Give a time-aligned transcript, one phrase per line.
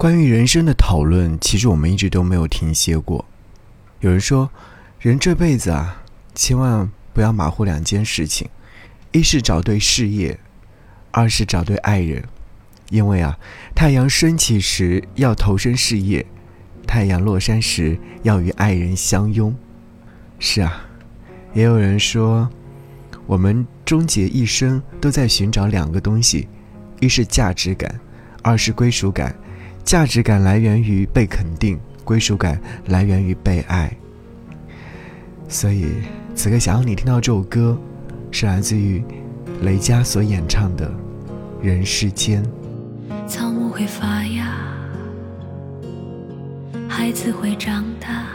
[0.00, 3.22] 关于人生的讨论，其实我们一直都没有停歇过。
[4.00, 4.48] 有人说，
[4.98, 6.02] 人这辈子啊，
[6.34, 8.48] 千万不要马虎两件事情：
[9.12, 10.40] 一是找对事业，
[11.10, 12.24] 二是找对爱人。
[12.88, 13.38] 因为啊，
[13.74, 16.24] 太阳升起时要投身事业，
[16.86, 19.54] 太阳落山时要与爱人相拥。
[20.38, 20.82] 是啊，
[21.52, 22.48] 也有人说，
[23.26, 26.48] 我们终结一生都在寻找两个东西：
[27.00, 28.00] 一是价值感，
[28.42, 29.36] 二是归属感。
[29.90, 33.92] 价值感来源于被肯定，归属感来源于被爱。
[35.48, 35.86] 所以，
[36.32, 37.76] 此刻想要你听到这首歌，
[38.30, 39.02] 是来自于
[39.62, 40.88] 雷佳所演唱的
[41.60, 42.40] 《人世间》。
[43.26, 44.62] 草木会发芽，
[46.88, 48.28] 孩子会长大，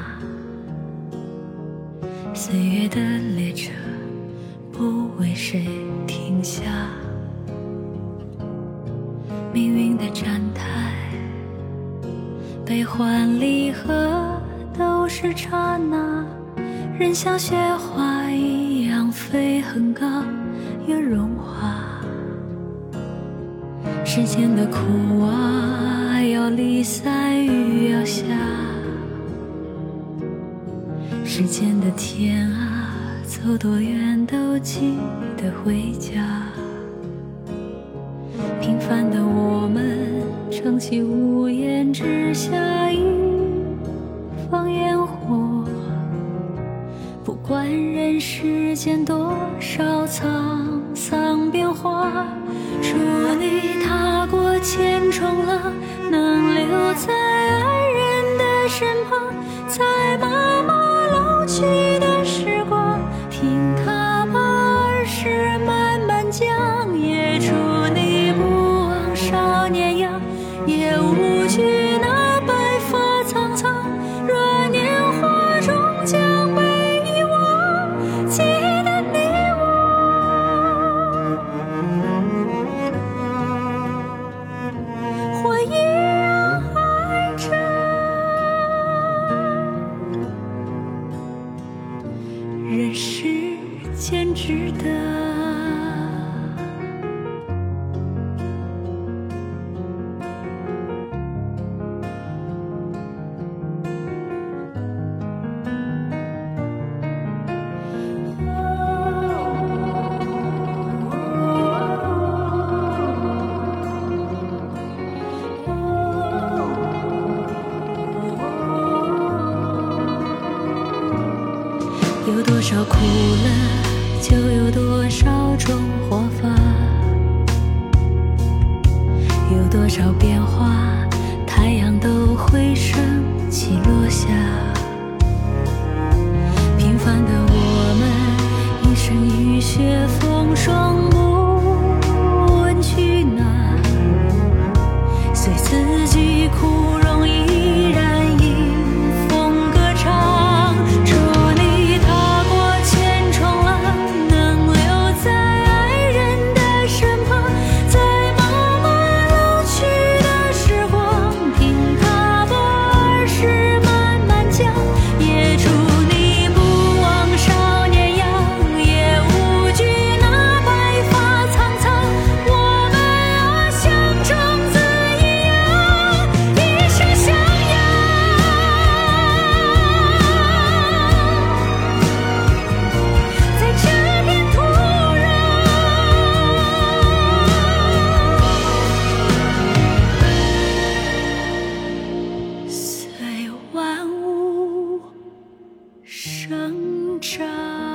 [2.34, 3.00] 岁月的
[3.34, 3.72] 列车
[4.74, 5.66] 不为谁
[6.06, 6.64] 停下，
[9.54, 10.45] 命运的站。
[12.66, 14.42] 悲欢离合
[14.76, 16.26] 都是刹那，
[16.98, 20.04] 人像雪花一样飞很高，
[20.88, 22.02] 又融化。
[24.04, 28.24] 世间的苦啊，要离散雨要下。
[31.24, 32.90] 世间的天啊，
[33.26, 34.96] 走多远都记
[35.38, 36.42] 得回家。
[38.60, 39.95] 平凡的我们。
[40.66, 42.50] 撑起屋檐之下
[42.92, 43.00] 一
[44.50, 45.64] 方烟火，
[47.24, 52.12] 不管人世间多少沧桑变化，
[52.82, 52.98] 祝
[53.40, 55.72] 你踏过千重浪，
[56.10, 59.20] 能留在爱人的身旁，
[59.68, 60.18] 在
[94.06, 95.26] 世间值得。
[122.28, 123.85] 有多少苦乐，
[124.28, 126.50] 就有多少种活法；
[129.52, 130.98] 有多少变化，
[131.46, 133.00] 太阳都会升
[133.52, 134.26] 起落下。
[196.48, 197.95] 成长。